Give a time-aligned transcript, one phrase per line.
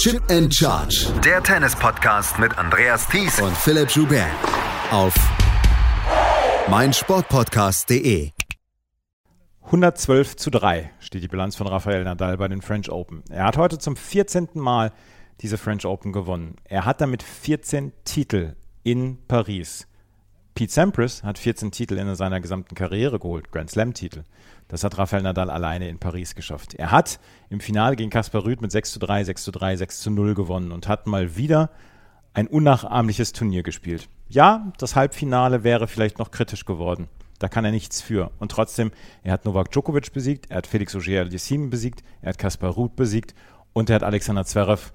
[0.00, 1.12] Chip and Charge.
[1.22, 4.30] Der Tennis-Podcast mit Andreas Thies und Philipp Joubert.
[4.90, 5.14] Auf
[6.70, 8.30] meinsportpodcast.de.
[9.64, 13.22] 112 zu 3 steht die Bilanz von Rafael Nadal bei den French Open.
[13.28, 14.48] Er hat heute zum 14.
[14.54, 14.90] Mal
[15.42, 16.56] diese French Open gewonnen.
[16.64, 19.86] Er hat damit 14 Titel in Paris.
[20.54, 24.22] Pete Sampras hat 14 Titel in seiner gesamten Karriere geholt, Grand Slam-Titel.
[24.70, 26.74] Das hat Rafael Nadal alleine in Paris geschafft.
[26.74, 27.18] Er hat
[27.48, 30.34] im Finale gegen Kaspar Rüth mit 6 zu 3, 6 zu 3, 6 zu 0
[30.34, 31.70] gewonnen und hat mal wieder
[32.34, 34.08] ein unnachahmliches Turnier gespielt.
[34.28, 37.08] Ja, das Halbfinale wäre vielleicht noch kritisch geworden.
[37.40, 38.30] Da kann er nichts für.
[38.38, 38.92] Und trotzdem,
[39.24, 43.34] er hat Novak Djokovic besiegt, er hat Felix Auger-Aliassime besiegt, er hat Kaspar Ruth besiegt
[43.72, 44.92] und er hat Alexander Zverev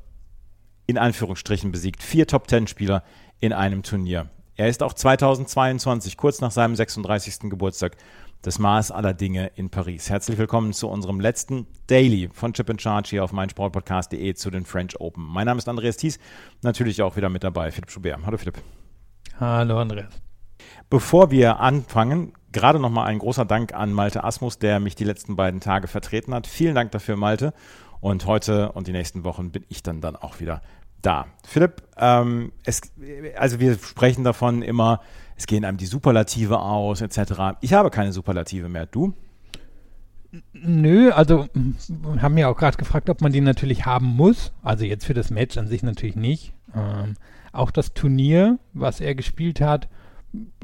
[0.85, 2.01] in Anführungsstrichen besiegt.
[2.01, 3.03] Vier Top-Ten-Spieler
[3.41, 4.29] in einem Turnier.
[4.55, 7.49] Er ist auch 2022, kurz nach seinem 36.
[7.49, 7.97] Geburtstag,
[8.41, 10.09] das Maß aller Dinge in Paris.
[10.09, 14.65] Herzlich willkommen zu unserem letzten Daily von Chip and Charge hier auf meinsportpodcast.de zu den
[14.65, 15.25] French Open.
[15.25, 16.19] Mein Name ist Andreas Thies,
[16.61, 18.19] natürlich auch wieder mit dabei, Philipp Schubert.
[18.25, 18.61] Hallo Philipp.
[19.39, 20.21] Hallo Andreas.
[20.89, 25.35] Bevor wir anfangen, gerade nochmal ein großer Dank an Malte Asmus, der mich die letzten
[25.35, 26.47] beiden Tage vertreten hat.
[26.47, 27.53] Vielen Dank dafür, Malte.
[27.99, 30.61] Und heute und die nächsten Wochen bin ich dann dann auch wieder
[31.05, 31.27] da.
[31.45, 32.81] Philipp, ähm, es,
[33.37, 35.01] also wir sprechen davon immer,
[35.35, 37.57] es gehen einem die Superlative aus, etc.
[37.61, 38.85] Ich habe keine Superlative mehr.
[38.85, 39.13] Du?
[40.53, 41.47] Nö, also
[42.19, 44.51] haben ja auch gerade gefragt, ob man die natürlich haben muss.
[44.63, 46.53] Also jetzt für das Match an sich natürlich nicht.
[46.75, 47.15] Ähm,
[47.53, 49.87] auch das Turnier, was er gespielt hat,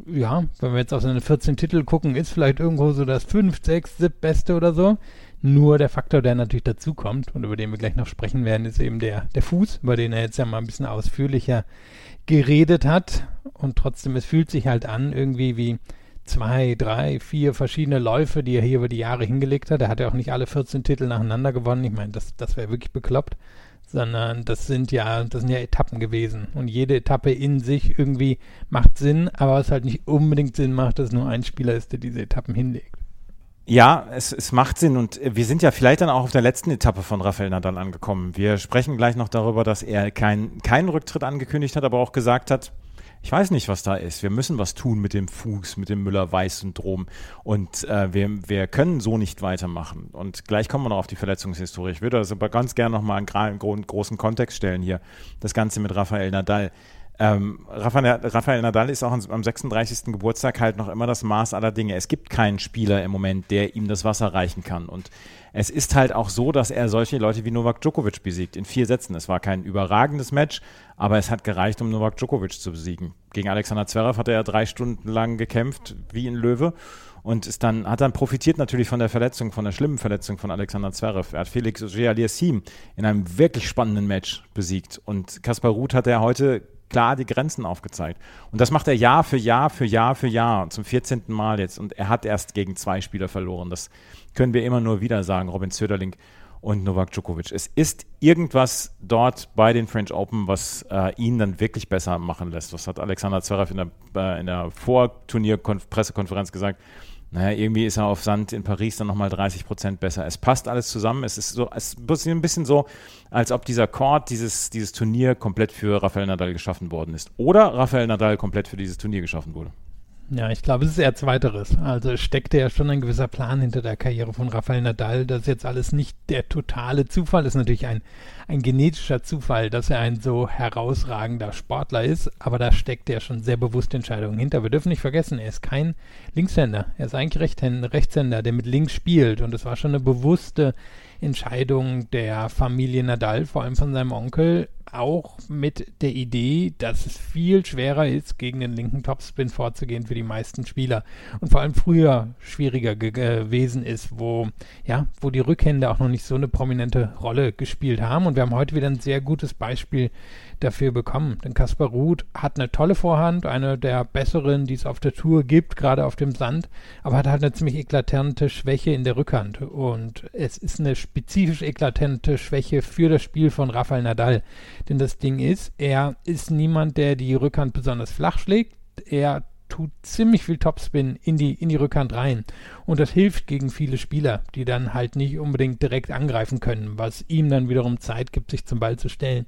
[0.05, 3.59] ja, wenn wir jetzt auf seine 14 Titel gucken, ist vielleicht irgendwo so das 5,
[3.61, 4.97] 6, 7 Beste oder so.
[5.43, 8.79] Nur der Faktor, der natürlich dazukommt und über den wir gleich noch sprechen werden, ist
[8.79, 11.65] eben der, der Fuß, über den er jetzt ja mal ein bisschen ausführlicher
[12.27, 13.27] geredet hat.
[13.53, 15.79] Und trotzdem, es fühlt sich halt an, irgendwie wie
[16.25, 19.81] zwei, drei, vier verschiedene Läufe, die er hier über die Jahre hingelegt hat.
[19.81, 21.83] Er hat ja auch nicht alle 14 Titel nacheinander gewonnen.
[21.83, 23.35] Ich meine, das, das wäre wirklich bekloppt.
[23.87, 26.47] Sondern das sind ja, das sind ja Etappen gewesen.
[26.53, 28.37] Und jede Etappe in sich irgendwie
[28.69, 31.99] macht Sinn, aber was halt nicht unbedingt Sinn macht, dass nur ein Spieler ist, der
[31.99, 33.00] diese Etappen hinlegt.
[33.65, 36.71] Ja, es, es macht Sinn und wir sind ja vielleicht dann auch auf der letzten
[36.71, 38.35] Etappe von Rafael Nadal angekommen.
[38.35, 42.51] Wir sprechen gleich noch darüber, dass er kein, keinen Rücktritt angekündigt hat, aber auch gesagt
[42.51, 42.71] hat,
[43.23, 44.23] ich weiß nicht, was da ist.
[44.23, 47.05] Wir müssen was tun mit dem Fuß, mit dem Müller-Weiß-Syndrom.
[47.43, 50.09] Und äh, wir, wir können so nicht weitermachen.
[50.11, 51.91] Und gleich kommen wir noch auf die Verletzungshistorie.
[51.91, 55.01] Ich würde das aber ganz gerne nochmal einen großen Kontext stellen hier.
[55.39, 56.71] Das Ganze mit Rafael Nadal.
[57.21, 60.05] Ähm, Rafael, Rafael, Nadal ist auch am 36.
[60.05, 61.93] Geburtstag halt noch immer das Maß aller Dinge.
[61.93, 64.87] Es gibt keinen Spieler im Moment, der ihm das Wasser reichen kann.
[64.87, 65.11] Und
[65.53, 68.87] es ist halt auch so, dass er solche Leute wie Novak Djokovic besiegt in vier
[68.87, 69.13] Sätzen.
[69.13, 70.63] Es war kein überragendes Match,
[70.97, 73.13] aber es hat gereicht, um Novak Djokovic zu besiegen.
[73.33, 76.73] Gegen Alexander Zverev hat er ja drei Stunden lang gekämpft wie ein Löwe
[77.21, 80.49] und ist dann, hat dann profitiert natürlich von der Verletzung, von der schlimmen Verletzung von
[80.49, 81.33] Alexander Zverev.
[81.33, 82.63] Er hat Felix Auger-Aliassime
[82.95, 87.65] in einem wirklich spannenden Match besiegt und Kaspar Ruth hat er heute klar die Grenzen
[87.65, 88.21] aufgezeigt.
[88.51, 91.23] Und das macht er Jahr für Jahr für Jahr für Jahr zum 14.
[91.27, 91.79] Mal jetzt.
[91.79, 93.69] Und er hat erst gegen zwei Spieler verloren.
[93.69, 93.89] Das
[94.35, 96.15] können wir immer nur wieder sagen, Robin Söderling
[96.61, 97.51] und Novak Djokovic.
[97.51, 102.51] Es ist irgendwas dort bei den French Open, was äh, ihn dann wirklich besser machen
[102.51, 102.71] lässt.
[102.73, 106.79] Was hat Alexander Zverev in der, äh, in der Vorturnier-Pressekonferenz gesagt?
[107.33, 110.25] Naja, irgendwie ist er auf Sand in Paris dann nochmal 30 Prozent besser.
[110.25, 111.23] Es passt alles zusammen.
[111.23, 112.87] Es ist so, es ist ein bisschen so,
[113.29, 117.31] als ob dieser Court, dieses, dieses Turnier komplett für Rafael Nadal geschaffen worden ist.
[117.37, 119.71] Oder Rafael Nadal komplett für dieses Turnier geschaffen wurde.
[120.33, 121.77] Ja, ich glaube, es ist eher Zweiteres.
[121.77, 125.25] Also steckte ja schon ein gewisser Plan hinter der Karriere von Rafael Nadal.
[125.25, 127.43] Das ist jetzt alles nicht der totale Zufall.
[127.43, 128.01] Das ist natürlich ein,
[128.47, 132.31] ein genetischer Zufall, dass er ein so herausragender Sportler ist.
[132.39, 134.63] Aber da steckt ja schon sehr bewusste Entscheidungen hinter.
[134.63, 135.95] Wir dürfen nicht vergessen, er ist kein
[136.33, 136.85] Linkshänder.
[136.97, 139.41] Er ist eigentlich Rechtshänder, Rechtshänder, der mit links spielt.
[139.41, 140.73] Und es war schon eine bewusste
[141.19, 147.17] Entscheidung der Familie Nadal, vor allem von seinem Onkel, auch mit der Idee, dass es
[147.17, 151.03] viel schwerer ist, gegen den linken Topspin vorzugehen für die meisten Spieler
[151.39, 154.47] und vor allem früher schwieriger gewesen ist, wo
[154.85, 158.43] ja, wo die Rückhände auch noch nicht so eine prominente Rolle gespielt haben und wir
[158.43, 160.11] haben heute wieder ein sehr gutes Beispiel
[160.61, 161.37] dafür bekommen.
[161.43, 165.43] Denn Kaspar Ruth hat eine tolle Vorhand, eine der besseren, die es auf der Tour
[165.43, 166.69] gibt, gerade auf dem Sand,
[167.03, 169.61] aber hat halt eine ziemlich eklatante Schwäche in der Rückhand.
[169.61, 174.43] Und es ist eine spezifisch eklatante Schwäche für das Spiel von Rafael Nadal.
[174.89, 178.75] Denn das Ding ist, er ist niemand, der die Rückhand besonders flach schlägt.
[179.05, 182.43] Er tut ziemlich viel Topspin in die, in die Rückhand rein.
[182.85, 187.23] Und das hilft gegen viele Spieler, die dann halt nicht unbedingt direkt angreifen können, was
[187.29, 189.45] ihm dann wiederum Zeit gibt, sich zum Ball zu stellen.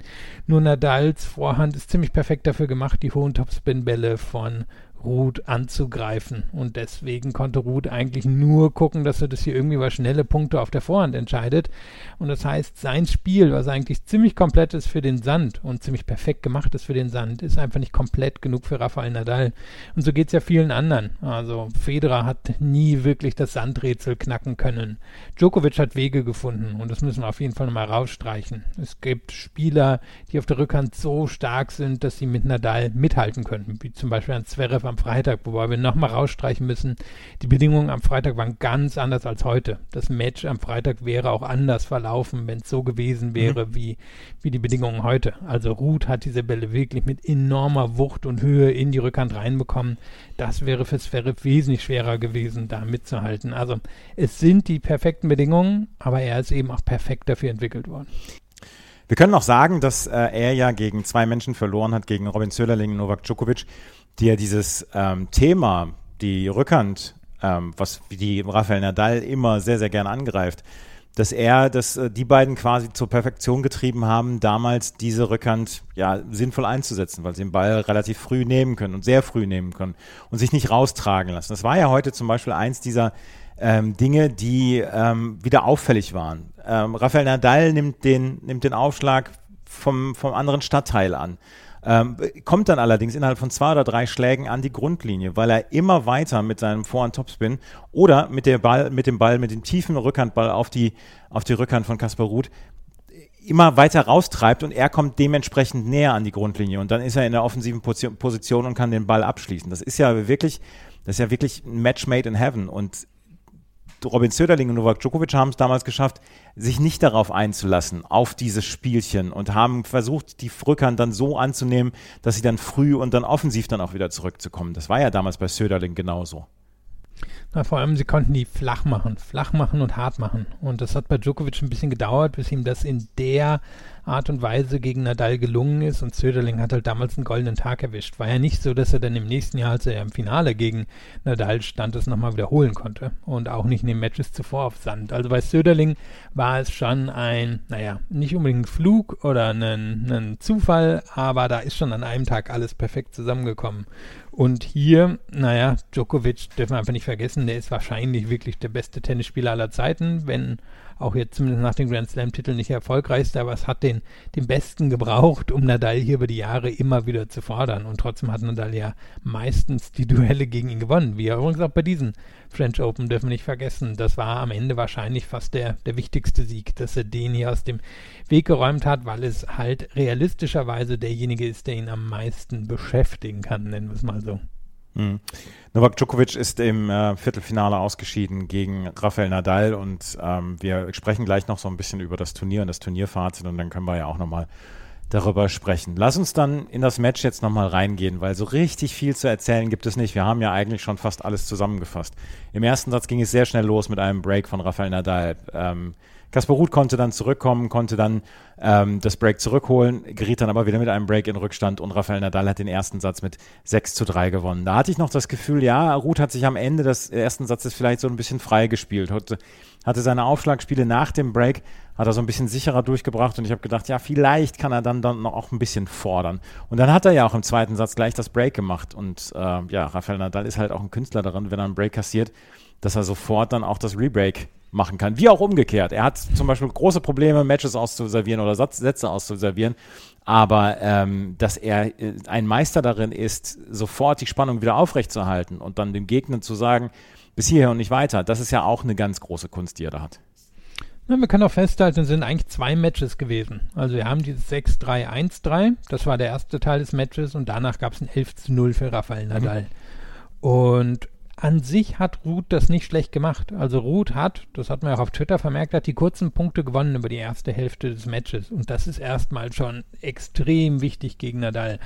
[0.48, 4.64] Nur Nadals Vorhand ist ziemlich perfekt dafür gemacht, die hohen Topspin-Bälle von
[5.04, 6.44] Ruth anzugreifen.
[6.52, 10.62] Und deswegen konnte Ruth eigentlich nur gucken, dass er das hier irgendwie über schnelle Punkte
[10.62, 11.70] auf der Vorhand entscheidet.
[12.20, 16.06] Und das heißt, sein Spiel, was eigentlich ziemlich komplett ist für den Sand und ziemlich
[16.06, 19.54] perfekt gemacht ist für den Sand, ist einfach nicht komplett genug für Rafael Nadal.
[19.96, 21.12] Und so geht es ja vielen anderen.
[21.22, 24.98] Also Federer hat nie wirklich das Sandrätsel knacken können.
[25.38, 28.64] Djokovic hat Wege gefunden und das müssen wir auf jeden Fall nochmal rausstreichen.
[28.82, 30.00] Es gibt Spieler,
[30.32, 34.10] die auf der Rückhand so stark sind, dass sie mit Nadal mithalten können, wie zum
[34.10, 36.95] Beispiel ein Zverev am Freitag, wobei wir nochmal rausstreichen müssen,
[37.42, 39.80] die Bedingungen am Freitag waren ganz anders als heute.
[39.92, 43.75] Das Match am Freitag wäre auch anders verlaufen, wenn es so gewesen wäre mhm.
[43.75, 43.98] wie,
[44.42, 45.34] wie die Bedingungen heute.
[45.48, 49.98] Also Ruth hat diese Bälle wirklich mit enormer Wucht und Höhe in die Rückhand reinbekommen.
[50.38, 53.54] Das wäre für Zverev wesentlich schwerer gewesen, da mitzuhalten.
[53.54, 53.78] Also
[54.16, 58.07] es sind die perfekten Bedingungen, aber er ist eben auch perfekt dafür entwickelt worden.
[59.07, 62.51] Wir können auch sagen, dass äh, er ja gegen zwei Menschen verloren hat, gegen Robin
[62.51, 63.66] Söderling und Novak Djokovic
[64.19, 69.89] die ja dieses ähm, Thema, die Rückhand, ähm, was die Rafael Nadal immer sehr, sehr
[69.89, 70.63] gern angreift,
[71.15, 76.21] dass er, dass äh, die beiden quasi zur Perfektion getrieben haben, damals diese Rückhand ja
[76.31, 79.95] sinnvoll einzusetzen, weil sie den Ball relativ früh nehmen können und sehr früh nehmen können
[80.30, 81.54] und sich nicht raustragen lassen.
[81.54, 83.13] Das war ja heute zum Beispiel eins dieser
[83.59, 86.54] ähm, Dinge, die ähm, wieder auffällig waren.
[86.66, 89.31] Ähm, Rafael Nadal nimmt den, nimmt den Aufschlag
[89.66, 91.38] vom, vom anderen Stadtteil an.
[91.85, 95.71] Ähm, kommt dann allerdings innerhalb von zwei oder drei Schlägen an die Grundlinie, weil er
[95.71, 97.59] immer weiter mit seinem Vorhand-Topspin
[97.91, 100.94] oder mit, der Ball, mit dem Ball, mit dem tiefen Rückhandball auf die,
[101.30, 102.50] auf die Rückhand von Kaspar Ruth
[103.45, 107.25] immer weiter raustreibt und er kommt dementsprechend näher an die Grundlinie und dann ist er
[107.25, 109.69] in der offensiven Position und kann den Ball abschließen.
[109.69, 110.62] Das ist ja wirklich,
[111.03, 113.07] das ist ja wirklich ein Match made in heaven und
[114.06, 116.22] Robin Söderling und Novak Djokovic haben es damals geschafft,
[116.56, 121.94] sich nicht darauf einzulassen, auf dieses Spielchen und haben versucht, die Rückhand dann so anzunehmen,
[122.22, 124.74] dass sie dann früh und dann offensiv dann auch wieder zurückzukommen.
[124.74, 126.48] Das war ja damals bei Söderling genauso.
[127.54, 130.48] Na, vor allem, sie konnten die flach machen, flach machen und hart machen.
[130.62, 133.62] Und das hat bei Djokovic ein bisschen gedauert, bis ihm das in der
[134.06, 137.84] Art und Weise gegen Nadal gelungen ist und Söderling hat halt damals einen goldenen Tag
[137.84, 138.20] erwischt.
[138.20, 140.88] War ja nicht so, dass er dann im nächsten Jahr, als er im Finale gegen
[141.24, 145.14] Nadal stand, das nochmal wiederholen konnte und auch nicht in den Matches zuvor auf Sand.
[145.14, 145.96] Also bei Söderling
[146.34, 151.60] war es schon ein, naja, nicht unbedingt ein Flug oder ein, ein Zufall, aber da
[151.60, 153.86] ist schon an einem Tag alles perfekt zusammengekommen.
[154.32, 159.00] Und hier, naja, Djokovic dürfen wir einfach nicht vergessen, der ist wahrscheinlich wirklich der beste
[159.00, 160.58] Tennisspieler aller Zeiten, wenn
[161.00, 164.01] auch jetzt zumindest nach dem Grand Slam-Titel nicht erfolgreichste, aber es hat den,
[164.36, 167.86] den Besten gebraucht, um Nadal hier über die Jahre immer wieder zu fordern.
[167.86, 171.18] Und trotzdem hat Nadal ja meistens die Duelle gegen ihn gewonnen.
[171.18, 172.13] Wie übrigens auch bei diesen
[172.50, 173.95] French Open dürfen wir nicht vergessen.
[173.95, 177.63] Das war am Ende wahrscheinlich fast der, der wichtigste Sieg, dass er den hier aus
[177.63, 177.80] dem
[178.30, 183.63] Weg geräumt hat, weil es halt realistischerweise derjenige ist, der ihn am meisten beschäftigen kann,
[183.63, 184.40] nennen wir es mal so.
[184.95, 185.19] Mhm.
[185.74, 191.48] Novak Djokovic ist im äh, Viertelfinale ausgeschieden gegen Rafael Nadal und ähm, wir sprechen gleich
[191.48, 194.06] noch so ein bisschen über das Turnier und das Turnierfazit und dann können wir ja
[194.06, 194.48] auch nochmal
[195.10, 195.95] darüber sprechen.
[195.95, 199.69] Lass uns dann in das Match jetzt nochmal reingehen, weil so richtig viel zu erzählen
[199.69, 200.16] gibt es nicht.
[200.16, 202.16] Wir haben ja eigentlich schon fast alles zusammengefasst.
[202.51, 205.36] Im ersten Satz ging es sehr schnell los mit einem Break von Rafael Nadal.
[205.54, 205.94] Ähm,
[206.33, 208.24] Kaspar Ruth konnte dann zurückkommen, konnte dann
[208.57, 212.21] ähm, das Break zurückholen, geriet dann aber wieder mit einem Break in Rückstand und Rafael
[212.21, 214.65] Nadal hat den ersten Satz mit 6 zu 3 gewonnen.
[214.65, 217.75] Da hatte ich noch das Gefühl, ja, Ruth hat sich am Ende des ersten Satzes
[217.75, 219.38] vielleicht so ein bisschen frei gespielt, hatte,
[219.85, 221.62] hatte seine Aufschlagspiele nach dem Break,
[221.95, 224.81] hat er so ein bisschen sicherer durchgebracht und ich habe gedacht, ja, vielleicht kann er
[224.81, 226.42] dann, dann noch auch ein bisschen fordern.
[226.68, 229.40] Und dann hat er ja auch im zweiten Satz gleich das Break gemacht und äh,
[229.68, 232.31] ja, Rafael Nadal ist halt auch ein Künstler darin, wenn er einen Break kassiert,
[232.81, 235.18] dass er sofort dann auch das Rebreak machen kann.
[235.18, 235.92] Wie auch umgekehrt.
[235.92, 239.75] Er hat zum Beispiel große Probleme, Matches auszuservieren oder Satz, Sätze auszuservieren.
[240.25, 245.80] Aber ähm, dass er äh, ein Meister darin ist, sofort die Spannung wieder aufrechtzuerhalten und
[245.80, 246.92] dann dem Gegner zu sagen,
[247.35, 249.92] bis hierher und nicht weiter, das ist ja auch eine ganz große Kunst, die er
[249.92, 250.19] da hat.
[251.09, 253.69] Ja, wir können auch festhalten, es sind eigentlich zwei Matches gewesen.
[253.75, 257.94] Also wir haben dieses 6-3-1-3, das war der erste Teil des Matches und danach gab
[257.94, 259.63] es ein 11 0 für Rafael Nadal.
[259.63, 260.47] Mhm.
[260.47, 261.09] Und
[261.44, 263.52] an sich hat Ruth das nicht schlecht gemacht.
[263.52, 266.95] Also Ruth hat, das hat man auch auf Twitter vermerkt, hat die kurzen Punkte gewonnen
[266.95, 268.50] über die erste Hälfte des Matches.
[268.50, 271.80] Und das ist erstmal schon extrem wichtig gegen Nadal.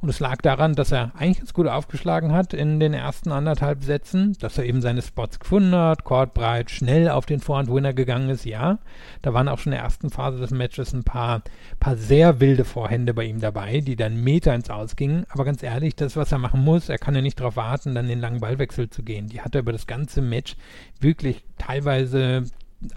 [0.00, 3.84] Und es lag daran, dass er eigentlich ganz gut aufgeschlagen hat in den ersten anderthalb
[3.84, 8.44] Sätzen, dass er eben seine Spots gefunden hat, Courtbreit schnell auf den Vorhand-Winner gegangen ist,
[8.44, 8.80] ja.
[9.22, 11.42] Da waren auch schon in der ersten Phase des Matches ein paar,
[11.78, 15.24] paar sehr wilde Vorhände bei ihm dabei, die dann Meter ins Ausgingen.
[15.28, 18.08] Aber ganz ehrlich, das, was er machen muss, er kann ja nicht darauf warten, dann
[18.08, 19.28] den langen Ballwechsel zu gehen.
[19.28, 20.56] Die hat er über das ganze Match
[21.00, 22.44] wirklich teilweise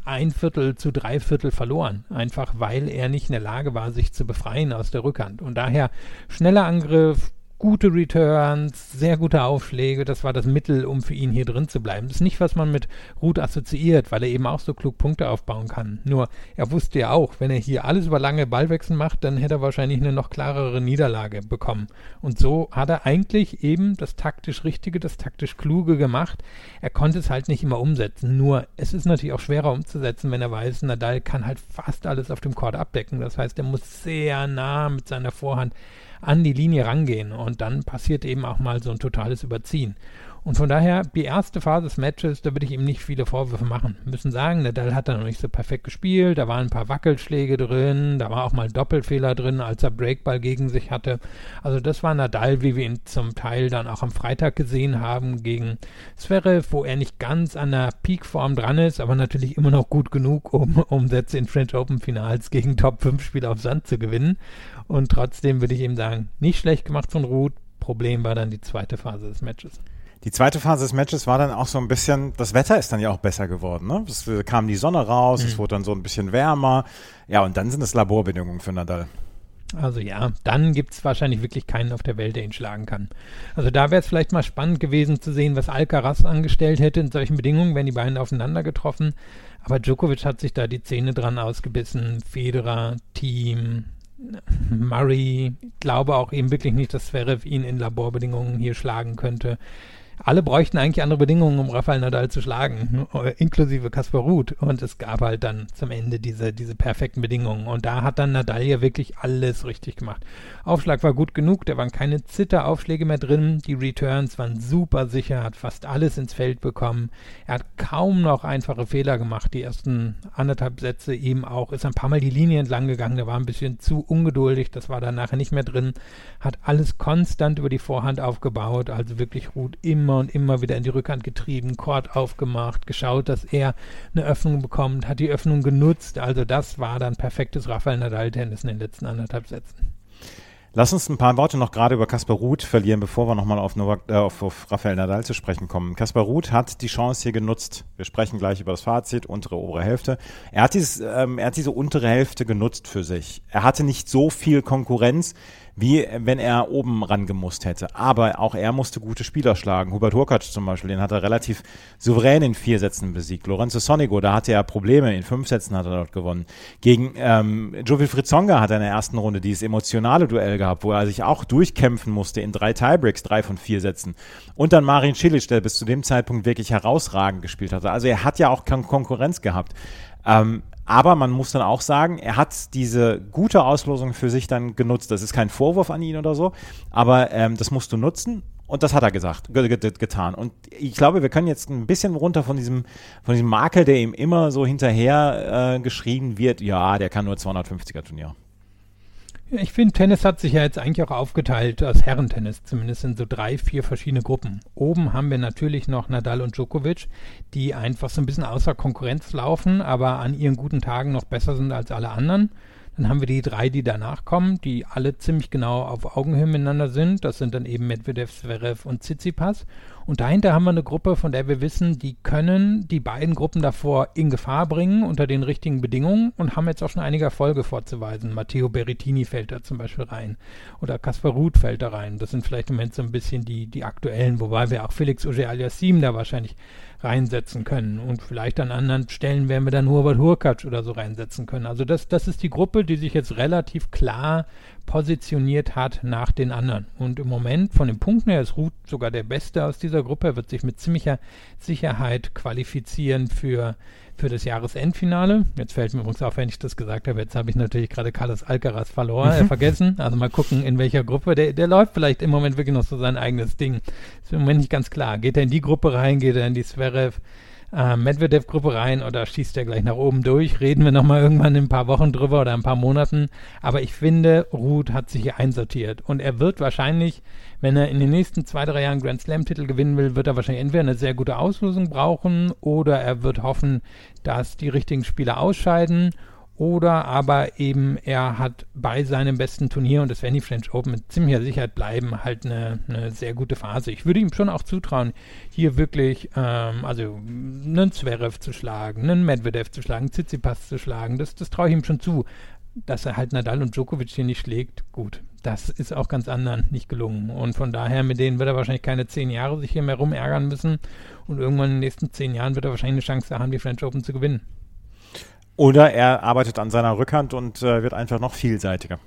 [0.06, 4.12] ein Viertel zu drei Viertel verloren, einfach weil er nicht in der Lage war, sich
[4.12, 5.42] zu befreien aus der Rückhand.
[5.42, 5.92] Und daher
[6.28, 10.06] schneller Angriff, gute Returns, sehr gute Aufschläge.
[10.06, 12.08] Das war das Mittel, um für ihn hier drin zu bleiben.
[12.08, 12.88] Das ist nicht, was man mit
[13.22, 16.00] Ruth assoziiert, weil er eben auch so klug Punkte aufbauen kann.
[16.04, 19.56] Nur, er wusste ja auch, wenn er hier alles über lange Ballwechsel macht, dann hätte
[19.56, 21.88] er wahrscheinlich eine noch klarere Niederlage bekommen.
[22.22, 26.44] Und so hat er eigentlich eben das taktisch Richtige, das taktisch Kluge gemacht.
[26.82, 28.38] Er konnte es halt nicht immer umsetzen.
[28.38, 32.30] Nur, es ist natürlich auch schwerer umzusetzen, wenn er weiß, Nadal kann halt fast alles
[32.30, 33.20] auf dem Court abdecken.
[33.20, 35.74] Das heißt, er muss sehr nah mit seiner Vorhand
[36.22, 39.96] an die Linie rangehen und dann passiert eben auch mal so ein totales Überziehen.
[40.48, 43.66] Und von daher, die erste Phase des Matches, da würde ich ihm nicht viele Vorwürfe
[43.66, 43.98] machen.
[44.06, 46.88] Wir müssen sagen, Nadal hat da noch nicht so perfekt gespielt, da waren ein paar
[46.88, 51.20] Wackelschläge drin, da war auch mal Doppelfehler drin, als er Breakball gegen sich hatte.
[51.64, 55.44] Also das war Nadal, wie wir ihn zum Teil dann auch am Freitag gesehen haben
[55.44, 55.80] gegen
[56.16, 60.12] Zverev, wo er nicht ganz an der Peakform dran ist, aber natürlich immer noch gut
[60.12, 63.98] genug, um, um Sätze in French Open Finals gegen Top 5 Spieler auf Sand zu
[63.98, 64.38] gewinnen.
[64.88, 67.52] Und trotzdem würde ich ihm sagen, nicht schlecht gemacht von Ruth.
[67.82, 69.82] Problem war dann die zweite Phase des Matches.
[70.28, 73.00] Die zweite Phase des Matches war dann auch so ein bisschen, das Wetter ist dann
[73.00, 73.88] ja auch besser geworden.
[73.88, 74.04] Ne?
[74.10, 75.48] Es kam die Sonne raus, mhm.
[75.48, 76.84] es wurde dann so ein bisschen wärmer.
[77.30, 79.08] Ja, und dann sind es Laborbedingungen für Nadal.
[79.74, 83.08] Also ja, dann gibt es wahrscheinlich wirklich keinen auf der Welt, der ihn schlagen kann.
[83.56, 87.10] Also da wäre es vielleicht mal spannend gewesen zu sehen, was Alcaraz angestellt hätte in
[87.10, 89.14] solchen Bedingungen, wenn die beiden aufeinander getroffen.
[89.64, 92.20] Aber Djokovic hat sich da die Zähne dran ausgebissen.
[92.30, 93.86] Federer, Team,
[94.70, 99.58] Murray, ich glaube auch eben wirklich nicht, dass Zverev ihn in Laborbedingungen hier schlagen könnte
[100.24, 103.08] alle bräuchten eigentlich andere Bedingungen, um Rafael Nadal zu schlagen,
[103.38, 104.54] inklusive Kaspar Ruth.
[104.54, 107.68] Und es gab halt dann zum Ende diese, diese perfekten Bedingungen.
[107.68, 110.26] Und da hat dann Nadal ja wirklich alles richtig gemacht.
[110.64, 113.60] Aufschlag war gut genug, da waren keine Zitteraufschläge mehr drin.
[113.66, 117.12] Die Returns waren super sicher, hat fast alles ins Feld bekommen.
[117.46, 119.54] Er hat kaum noch einfache Fehler gemacht.
[119.54, 121.72] Die ersten anderthalb Sätze eben auch.
[121.72, 124.72] Ist ein paar Mal die Linie entlang gegangen, der war ein bisschen zu ungeduldig.
[124.72, 125.94] Das war dann nachher nicht mehr drin.
[126.40, 128.90] Hat alles konstant über die Vorhand aufgebaut.
[128.90, 133.44] Also wirklich Ruth immer und immer wieder in die Rückhand getrieben, Court aufgemacht, geschaut, dass
[133.44, 133.76] er
[134.16, 136.20] eine Öffnung bekommt, hat die Öffnung genutzt.
[136.20, 139.98] Also das war dann perfektes Rafael Nadal-Tennis in den letzten anderthalb Sätzen.
[140.78, 143.76] Lass uns ein paar Worte noch gerade über Kaspar Ruth verlieren, bevor wir nochmal auf,
[143.76, 145.96] äh, auf, auf Rafael Nadal zu sprechen kommen.
[145.96, 147.86] Kaspar Ruth hat die Chance hier genutzt.
[147.96, 150.20] Wir sprechen gleich über das Fazit, untere, obere Hälfte.
[150.52, 153.42] Er hat, dieses, ähm, er hat diese untere Hälfte genutzt für sich.
[153.48, 155.34] Er hatte nicht so viel Konkurrenz
[155.78, 157.96] wie wenn er oben rangemusst hätte.
[157.96, 159.94] Aber auch er musste gute Spieler schlagen.
[159.94, 161.62] Hubert Hurkacz zum Beispiel, den hat er relativ
[162.00, 163.46] souverän in vier Sätzen besiegt.
[163.46, 165.16] Lorenzo Sonigo, da hatte er Probleme.
[165.16, 166.48] In fünf Sätzen hat er dort gewonnen.
[166.82, 170.84] Gegen ähm, Joe Wilfried Tsonga hat er in der ersten Runde dieses emotionale Duell gehabt,
[170.84, 174.16] wo er sich auch durchkämpfen musste in drei Tiebreaks, drei von vier Sätzen.
[174.56, 177.92] Und dann Marin Cilic, der bis zu dem Zeitpunkt wirklich herausragend gespielt hatte.
[177.92, 179.74] Also er hat ja auch Konkurrenz gehabt.
[180.26, 184.76] Ähm, aber man muss dann auch sagen, er hat diese gute Auslosung für sich dann
[184.76, 185.12] genutzt.
[185.12, 186.54] Das ist kein Vorwurf an ihn oder so,
[186.90, 188.42] aber ähm, das musst du nutzen.
[188.68, 190.34] Und das hat er gesagt, getan.
[190.34, 192.84] Und ich glaube, wir können jetzt ein bisschen runter von diesem,
[193.24, 196.60] von diesem Makel, der ihm immer so hinterher äh, geschrieben wird.
[196.60, 198.36] Ja, der kann nur 250er Turnier.
[199.50, 203.26] Ich finde, Tennis hat sich ja jetzt eigentlich auch aufgeteilt, das Herrentennis zumindest in so
[203.26, 204.60] drei, vier verschiedene Gruppen.
[204.76, 207.08] Oben haben wir natürlich noch Nadal und Djokovic,
[207.54, 211.56] die einfach so ein bisschen außer Konkurrenz laufen, aber an ihren guten Tagen noch besser
[211.56, 212.52] sind als alle anderen.
[212.98, 216.90] Dann haben wir die drei, die danach kommen, die alle ziemlich genau auf Augenhöhe miteinander
[216.90, 217.24] sind.
[217.24, 219.66] Das sind dann eben Medvedev, Zverev und Tsitsipas.
[220.08, 223.62] Und dahinter haben wir eine Gruppe, von der wir wissen, die können die beiden Gruppen
[223.62, 227.66] davor in Gefahr bringen unter den richtigen Bedingungen und haben jetzt auch schon einige Erfolge
[227.66, 228.34] vorzuweisen.
[228.34, 230.38] Matteo Berrettini fällt da zum Beispiel rein
[230.80, 232.20] oder Kaspar Ruth fällt da rein.
[232.20, 235.28] Das sind vielleicht im Moment so ein bisschen die, die aktuellen, wobei wir auch Felix
[235.28, 236.56] Auger-Aliassime da wahrscheinlich
[237.02, 238.00] reinsetzen können.
[238.00, 241.66] Und vielleicht an anderen Stellen werden wir dann Hubert Hurkacz oder so reinsetzen können.
[241.66, 244.46] Also das, das ist die Gruppe, die sich jetzt relativ klar
[244.88, 246.88] positioniert hat nach den anderen.
[246.98, 250.28] Und im Moment von den Punkten her ist Ruth sogar der Beste aus dieser Gruppe.
[250.28, 251.20] Er wird sich mit ziemlicher
[251.60, 253.76] Sicherheit qualifizieren für,
[254.18, 255.46] für das Jahresendfinale.
[255.58, 257.20] Jetzt fällt mir übrigens auf, wenn ich das gesagt habe.
[257.20, 259.96] Jetzt habe ich natürlich gerade Carlos Alcaraz verloren, äh, vergessen.
[260.00, 261.36] Also mal gucken, in welcher Gruppe.
[261.36, 263.82] Der, der läuft vielleicht im Moment wirklich noch so sein eigenes Ding.
[264.24, 265.18] Ist im Moment nicht ganz klar.
[265.18, 266.20] Geht er in die Gruppe rein?
[266.20, 267.20] Geht er in die Zverev?
[267.74, 270.60] Äh, Medvedev-Gruppe rein oder schießt er gleich nach oben durch?
[270.62, 273.28] Reden wir nochmal irgendwann in ein paar Wochen drüber oder ein paar Monaten.
[273.62, 277.22] Aber ich finde, Ruth hat sich hier einsortiert und er wird wahrscheinlich,
[277.60, 280.62] wenn er in den nächsten zwei, drei Jahren Grand Slam-Titel gewinnen will, wird er wahrscheinlich
[280.62, 283.82] entweder eine sehr gute Auslosung brauchen oder er wird hoffen,
[284.24, 286.12] dass die richtigen Spieler ausscheiden
[286.58, 290.92] oder aber eben er hat bei seinem besten Turnier, und das werden die French Open
[290.92, 293.92] mit ziemlicher Sicherheit bleiben, halt eine, eine sehr gute Phase.
[293.92, 295.14] Ich würde ihm schon auch zutrauen,
[295.52, 301.18] hier wirklich, ähm, also einen Zverev zu schlagen, einen Medvedev zu schlagen, Tsitsipas zu schlagen,
[301.18, 302.26] das, das traue ich ihm schon zu.
[302.86, 306.66] Dass er halt Nadal und Djokovic hier nicht schlägt, gut, das ist auch ganz anderen
[306.70, 307.32] nicht gelungen.
[307.32, 310.48] Und von daher, mit denen wird er wahrscheinlich keine zehn Jahre sich hier mehr rumärgern
[310.48, 310.78] müssen.
[311.26, 313.84] Und irgendwann in den nächsten zehn Jahren wird er wahrscheinlich eine Chance haben, die French
[313.84, 314.42] Open zu gewinnen.
[315.58, 319.00] Oder er arbeitet an seiner Rückhand und äh, wird einfach noch vielseitiger.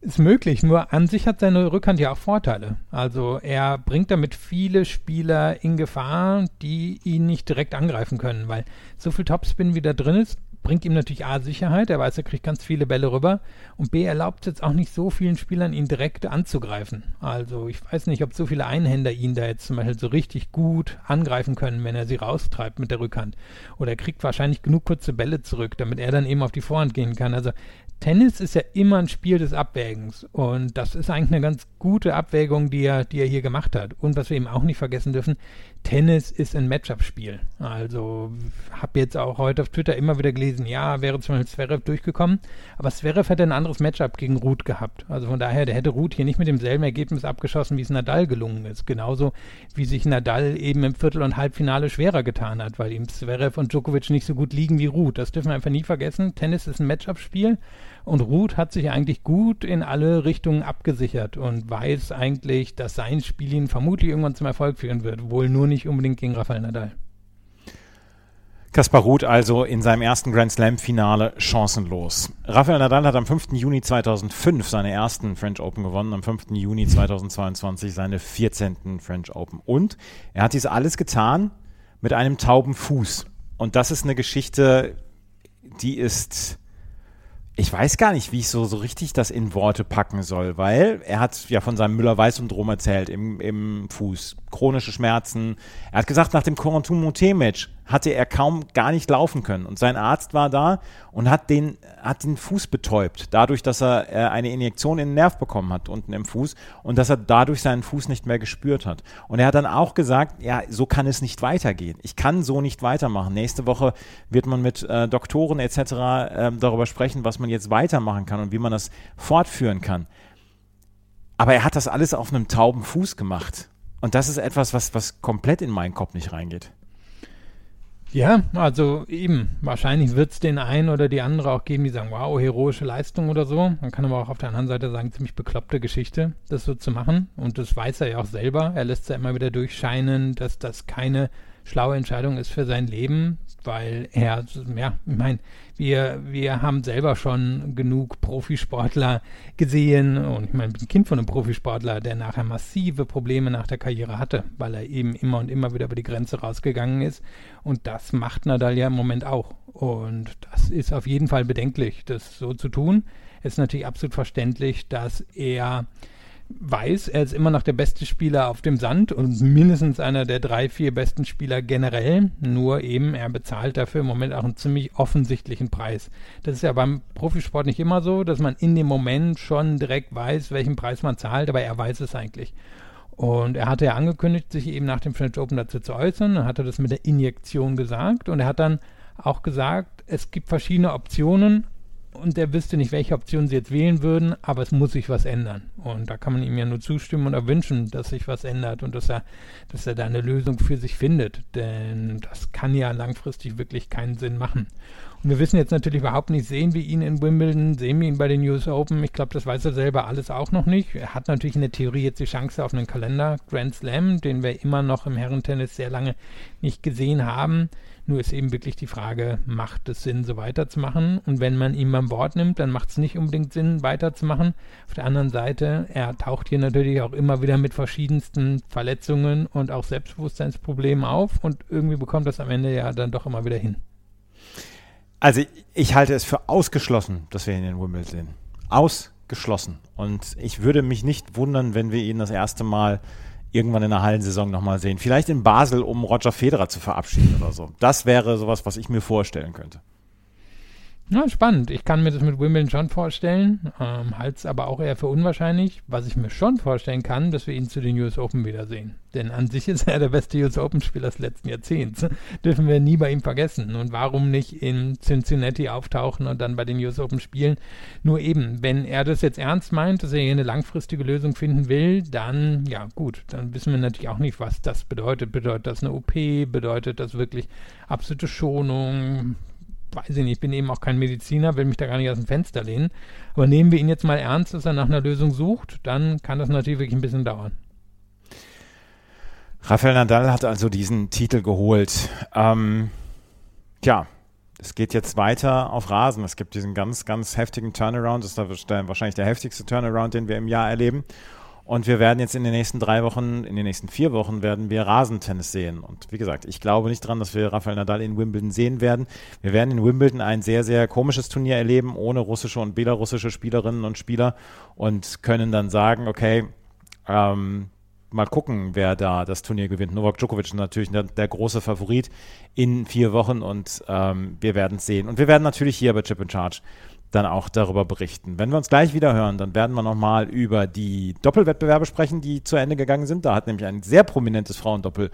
[0.00, 2.76] Ist möglich, nur an sich hat seine Rückhand ja auch Vorteile.
[2.90, 8.64] Also er bringt damit viele Spieler in Gefahr, die ihn nicht direkt angreifen können, weil
[8.96, 10.38] so viel Topspin wie da drin ist,
[10.68, 13.40] bringt ihm natürlich A Sicherheit, er weiß, er kriegt ganz viele Bälle rüber
[13.78, 17.04] und B erlaubt jetzt auch nicht so vielen Spielern, ihn direkt anzugreifen.
[17.20, 20.52] Also ich weiß nicht, ob so viele Einhänder ihn da jetzt zum Beispiel so richtig
[20.52, 23.34] gut angreifen können, wenn er sie raustreibt mit der Rückhand.
[23.78, 26.92] Oder er kriegt wahrscheinlich genug kurze Bälle zurück, damit er dann eben auf die Vorhand
[26.92, 27.32] gehen kann.
[27.32, 27.52] Also
[28.00, 32.14] Tennis ist ja immer ein Spiel des Abwägens und das ist eigentlich eine ganz gute
[32.14, 33.94] Abwägung, die er, die er hier gemacht hat.
[33.98, 35.36] Und was wir eben auch nicht vergessen dürfen,
[35.82, 37.40] Tennis ist ein Matchup-Spiel.
[37.58, 38.32] Also
[38.70, 42.40] habe jetzt auch heute auf Twitter immer wieder gelesen, ja, wäre zum Beispiel Zverev durchgekommen,
[42.76, 45.06] aber Zverev hätte ein anderes Matchup gegen Ruth gehabt.
[45.08, 48.26] Also von daher, der hätte Ruth hier nicht mit demselben Ergebnis abgeschossen, wie es Nadal
[48.26, 48.86] gelungen ist.
[48.86, 49.32] Genauso
[49.74, 53.72] wie sich Nadal eben im Viertel- und Halbfinale schwerer getan hat, weil ihm Zverev und
[53.72, 55.18] Djokovic nicht so gut liegen wie Ruth.
[55.18, 56.34] Das dürfen wir einfach nie vergessen.
[56.34, 57.58] Tennis ist ein Matchup-Spiel
[58.04, 63.20] und Ruth hat sich eigentlich gut in alle Richtungen abgesichert und weiß eigentlich, dass sein
[63.20, 65.30] Spiel ihn vermutlich irgendwann zum Erfolg führen wird.
[65.30, 66.92] Wohl nur nicht unbedingt gegen Rafael Nadal.
[68.72, 72.30] Kaspar Ruth also in seinem ersten Grand Slam-Finale chancenlos.
[72.44, 73.48] Rafael Nadal hat am 5.
[73.52, 76.46] Juni 2005 seine ersten French Open gewonnen, am 5.
[76.52, 79.00] Juni 2022 seine 14.
[79.00, 79.60] French Open.
[79.64, 79.96] Und
[80.34, 81.50] er hat dies alles getan
[82.02, 83.26] mit einem tauben Fuß.
[83.56, 84.96] Und das ist eine Geschichte,
[85.80, 86.58] die ist
[87.60, 91.02] ich weiß gar nicht, wie ich so, so richtig das in Worte packen soll, weil
[91.04, 94.36] er hat ja von seinem Müller-Weiß-Syndrom erzählt im, im Fuß.
[94.52, 95.56] Chronische Schmerzen.
[95.90, 99.66] Er hat gesagt, nach dem Corentin Monté-Match hatte er kaum gar nicht laufen können.
[99.66, 100.80] Und sein Arzt war da
[101.10, 105.14] und hat den, hat den Fuß betäubt, dadurch, dass er äh, eine Injektion in den
[105.14, 108.86] Nerv bekommen hat unten im Fuß und dass er dadurch seinen Fuß nicht mehr gespürt
[108.86, 109.02] hat.
[109.26, 111.98] Und er hat dann auch gesagt, ja, so kann es nicht weitergehen.
[112.02, 113.32] Ich kann so nicht weitermachen.
[113.32, 113.94] Nächste Woche
[114.28, 115.78] wird man mit äh, Doktoren etc.
[115.78, 120.06] Äh, darüber sprechen, was man jetzt weitermachen kann und wie man das fortführen kann.
[121.38, 123.70] Aber er hat das alles auf einem tauben Fuß gemacht.
[124.00, 126.72] Und das ist etwas, was, was komplett in meinen Kopf nicht reingeht.
[128.12, 132.10] Ja, also eben, wahrscheinlich wird es den einen oder die andere auch geben, die sagen,
[132.10, 133.74] wow, heroische Leistung oder so.
[133.80, 136.90] Man kann aber auch auf der anderen Seite sagen, ziemlich bekloppte Geschichte, das so zu
[136.90, 137.28] machen.
[137.36, 138.72] Und das weiß er ja auch selber.
[138.74, 141.28] Er lässt ja immer wieder durchscheinen, dass das keine
[141.68, 144.44] schlaue Entscheidung ist für sein Leben, weil er,
[144.76, 145.38] ja, ich meine,
[145.76, 149.22] wir, wir haben selber schon genug Profisportler
[149.56, 153.50] gesehen und ich meine, ich bin ein Kind von einem Profisportler, der nachher massive Probleme
[153.50, 157.02] nach der Karriere hatte, weil er eben immer und immer wieder über die Grenze rausgegangen
[157.02, 157.22] ist
[157.62, 162.04] und das macht Nadal ja im Moment auch und das ist auf jeden Fall bedenklich,
[162.04, 163.04] das so zu tun.
[163.42, 165.86] Es ist natürlich absolut verständlich, dass er
[166.50, 170.40] weiß, er ist immer noch der beste Spieler auf dem Sand und mindestens einer der
[170.40, 172.30] drei, vier besten Spieler generell.
[172.40, 176.10] Nur eben, er bezahlt dafür im Moment auch einen ziemlich offensichtlichen Preis.
[176.42, 180.14] Das ist ja beim Profisport nicht immer so, dass man in dem Moment schon direkt
[180.14, 182.54] weiß, welchen Preis man zahlt, aber er weiß es eigentlich.
[183.10, 186.36] Und er hatte ja angekündigt, sich eben nach dem French Open dazu zu äußern.
[186.36, 188.78] Dann hat er das mit der Injektion gesagt und er hat dann
[189.16, 191.66] auch gesagt, es gibt verschiedene Optionen,
[192.12, 195.24] und er wüsste nicht, welche Option sie jetzt wählen würden, aber es muss sich was
[195.24, 195.70] ändern.
[195.76, 198.94] Und da kann man ihm ja nur zustimmen und erwünschen, dass sich was ändert und
[198.94, 199.22] dass er,
[199.68, 201.42] dass er da eine Lösung für sich findet.
[201.54, 204.66] Denn das kann ja langfristig wirklich keinen Sinn machen.
[205.22, 208.18] Und wir wissen jetzt natürlich überhaupt nicht, sehen wir ihn in Wimbledon, sehen wir ihn
[208.18, 209.02] bei den US Open.
[209.02, 210.94] Ich glaube, das weiß er selber alles auch noch nicht.
[210.94, 214.42] Er hat natürlich in der Theorie jetzt die Chance auf einen Kalender Grand Slam, den
[214.42, 216.14] wir immer noch im Herrentennis sehr lange
[216.60, 217.68] nicht gesehen haben.
[218.08, 221.18] Nur ist eben wirklich die Frage, macht es Sinn, so weiterzumachen?
[221.26, 224.54] Und wenn man ihn beim Wort nimmt, dann macht es nicht unbedingt Sinn, weiterzumachen.
[224.86, 229.70] Auf der anderen Seite, er taucht hier natürlich auch immer wieder mit verschiedensten Verletzungen und
[229.70, 233.76] auch Selbstbewusstseinsproblemen auf und irgendwie bekommt das am Ende ja dann doch immer wieder hin.
[235.20, 235.42] Also
[235.74, 238.28] ich halte es für ausgeschlossen, dass wir ihn in Wimbledon sehen.
[238.70, 239.80] Ausgeschlossen.
[239.96, 243.00] Und ich würde mich nicht wundern, wenn wir ihn das erste Mal
[243.52, 244.98] irgendwann in der Hallensaison nochmal sehen.
[244.98, 247.72] Vielleicht in Basel, um Roger Federer zu verabschieden oder so.
[247.80, 249.80] Das wäre sowas, was ich mir vorstellen könnte.
[251.10, 251.70] Ja, spannend.
[251.70, 255.06] Ich kann mir das mit Wimbledon schon vorstellen, ähm, halte es aber auch eher für
[255.06, 255.80] unwahrscheinlich.
[255.86, 258.96] Was ich mir schon vorstellen kann, dass wir ihn zu den US Open wiedersehen.
[259.14, 262.04] Denn an sich ist er der beste US Open-Spieler des letzten Jahrzehnts.
[262.44, 263.74] Dürfen wir nie bei ihm vergessen.
[263.74, 267.56] Und warum nicht in Cincinnati auftauchen und dann bei den US Open spielen?
[268.02, 271.70] Nur eben, wenn er das jetzt ernst meint, dass er hier eine langfristige Lösung finden
[271.70, 275.32] will, dann, ja gut, dann wissen wir natürlich auch nicht, was das bedeutet.
[275.32, 276.12] Bedeutet das eine OP?
[276.12, 277.48] Bedeutet das wirklich
[277.86, 279.36] absolute Schonung?
[279.92, 282.18] Weiß ich nicht, ich bin eben auch kein Mediziner, will mich da gar nicht aus
[282.18, 282.90] dem Fenster lehnen.
[283.34, 286.38] Aber nehmen wir ihn jetzt mal ernst, dass er nach einer Lösung sucht, dann kann
[286.38, 287.52] das natürlich wirklich ein bisschen dauern.
[289.62, 292.08] Rafael Nadal hat also diesen Titel geholt.
[292.34, 292.90] Ähm,
[293.84, 294.06] ja,
[294.58, 296.24] es geht jetzt weiter auf Rasen.
[296.24, 298.24] Es gibt diesen ganz, ganz heftigen Turnaround.
[298.24, 301.04] Das ist wahrscheinlich der heftigste Turnaround, den wir im Jahr erleben.
[301.68, 304.70] Und wir werden jetzt in den nächsten drei Wochen, in den nächsten vier Wochen werden
[304.70, 305.80] wir Rasentennis sehen.
[305.80, 309.06] Und wie gesagt, ich glaube nicht dran, dass wir Rafael Nadal in Wimbledon sehen werden.
[309.42, 313.84] Wir werden in Wimbledon ein sehr, sehr komisches Turnier erleben, ohne russische und belarussische Spielerinnen
[313.84, 314.34] und Spieler
[314.76, 316.46] und können dann sagen, okay,
[317.06, 317.68] ähm,
[318.08, 319.92] mal gucken, wer da das Turnier gewinnt.
[319.92, 322.08] Novak Djokovic ist natürlich der, der große Favorit
[322.54, 325.06] in vier Wochen und ähm, wir werden es sehen.
[325.06, 326.62] Und wir werden natürlich hier bei Chip in Charge
[327.10, 328.38] dann auch darüber berichten.
[328.38, 332.44] Wenn wir uns gleich wieder hören, dann werden wir nochmal über die Doppelwettbewerbe sprechen, die
[332.44, 333.24] zu Ende gegangen sind.
[333.24, 335.10] Da hat nämlich ein sehr prominentes Frauendoppel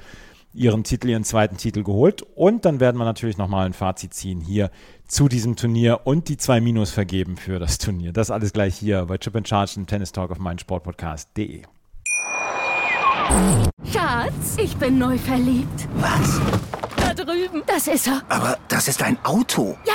[0.54, 2.22] ihren Titel, ihren zweiten Titel geholt.
[2.34, 4.70] Und dann werden wir natürlich nochmal ein Fazit ziehen hier
[5.06, 8.12] zu diesem Turnier und die zwei Minus vergeben für das Turnier.
[8.12, 11.62] Das alles gleich hier bei Chip and Charge im Tennis Talk auf meinsportpodcast.de.
[13.92, 15.88] Schatz, ich bin neu verliebt.
[15.96, 16.40] Was?
[16.96, 17.62] Da drüben.
[17.66, 18.22] Das ist er.
[18.28, 19.76] Aber das ist ein Auto.
[19.86, 19.94] Ja,